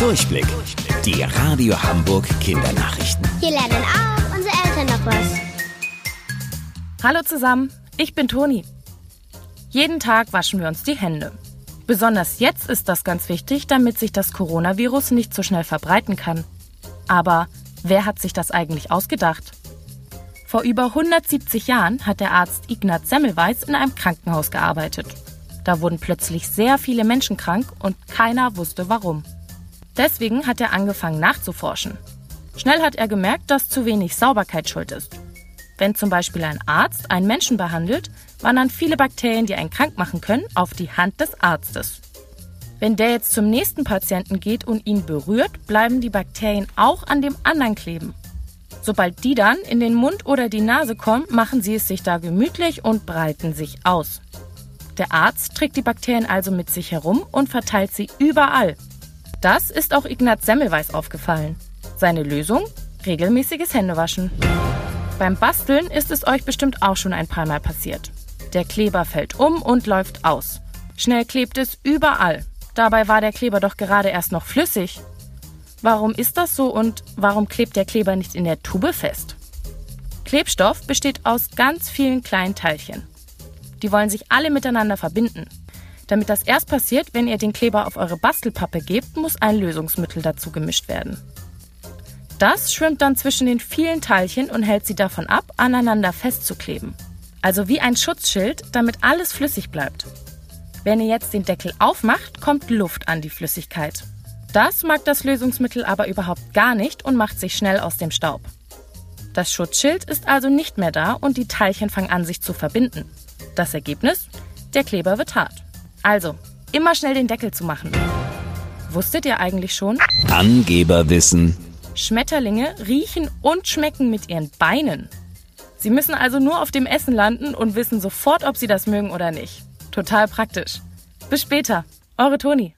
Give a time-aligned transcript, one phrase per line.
[0.00, 0.46] Durchblick.
[1.04, 3.22] Die Radio Hamburg Kindernachrichten.
[3.38, 5.26] Hier lernen auch unsere Eltern noch was.
[7.02, 8.64] Hallo zusammen, ich bin Toni.
[9.68, 11.32] Jeden Tag waschen wir uns die Hände.
[11.86, 16.44] Besonders jetzt ist das ganz wichtig, damit sich das Coronavirus nicht so schnell verbreiten kann.
[17.06, 17.48] Aber
[17.82, 19.52] wer hat sich das eigentlich ausgedacht?
[20.46, 25.08] Vor über 170 Jahren hat der Arzt Ignaz Semmelweis in einem Krankenhaus gearbeitet.
[25.64, 29.24] Da wurden plötzlich sehr viele Menschen krank und keiner wusste warum.
[30.00, 31.98] Deswegen hat er angefangen nachzuforschen.
[32.56, 35.18] Schnell hat er gemerkt, dass zu wenig Sauberkeit schuld ist.
[35.76, 38.10] Wenn zum Beispiel ein Arzt einen Menschen behandelt,
[38.40, 42.00] wandern viele Bakterien, die einen krank machen können, auf die Hand des Arztes.
[42.78, 47.20] Wenn der jetzt zum nächsten Patienten geht und ihn berührt, bleiben die Bakterien auch an
[47.20, 48.14] dem anderen kleben.
[48.80, 52.16] Sobald die dann in den Mund oder die Nase kommen, machen sie es sich da
[52.16, 54.22] gemütlich und breiten sich aus.
[54.96, 58.76] Der Arzt trägt die Bakterien also mit sich herum und verteilt sie überall.
[59.40, 61.56] Das ist auch Ignaz Semmelweis aufgefallen.
[61.96, 62.64] Seine Lösung?
[63.06, 64.30] Regelmäßiges Händewaschen.
[65.18, 68.10] Beim Basteln ist es euch bestimmt auch schon ein paar Mal passiert.
[68.52, 70.60] Der Kleber fällt um und läuft aus.
[70.96, 72.44] Schnell klebt es überall.
[72.74, 75.00] Dabei war der Kleber doch gerade erst noch flüssig.
[75.80, 79.36] Warum ist das so und warum klebt der Kleber nicht in der Tube fest?
[80.26, 83.06] Klebstoff besteht aus ganz vielen kleinen Teilchen.
[83.82, 85.46] Die wollen sich alle miteinander verbinden.
[86.10, 90.22] Damit das erst passiert, wenn ihr den Kleber auf eure Bastelpappe gebt, muss ein Lösungsmittel
[90.22, 91.16] dazu gemischt werden.
[92.40, 96.94] Das schwimmt dann zwischen den vielen Teilchen und hält sie davon ab, aneinander festzukleben.
[97.42, 100.06] Also wie ein Schutzschild, damit alles flüssig bleibt.
[100.82, 104.02] Wenn ihr jetzt den Deckel aufmacht, kommt Luft an die Flüssigkeit.
[104.52, 108.40] Das mag das Lösungsmittel aber überhaupt gar nicht und macht sich schnell aus dem Staub.
[109.32, 113.08] Das Schutzschild ist also nicht mehr da und die Teilchen fangen an, sich zu verbinden.
[113.54, 114.26] Das Ergebnis?
[114.74, 115.69] Der Kleber wird hart.
[116.02, 116.34] Also,
[116.72, 117.92] immer schnell den Deckel zu machen.
[118.90, 119.98] Wusstet ihr eigentlich schon?
[120.30, 121.56] Angeberwissen.
[121.94, 125.08] Schmetterlinge riechen und schmecken mit ihren Beinen.
[125.76, 129.10] Sie müssen also nur auf dem Essen landen und wissen sofort, ob sie das mögen
[129.10, 129.62] oder nicht.
[129.90, 130.80] Total praktisch.
[131.28, 131.84] Bis später.
[132.18, 132.74] Eure Toni.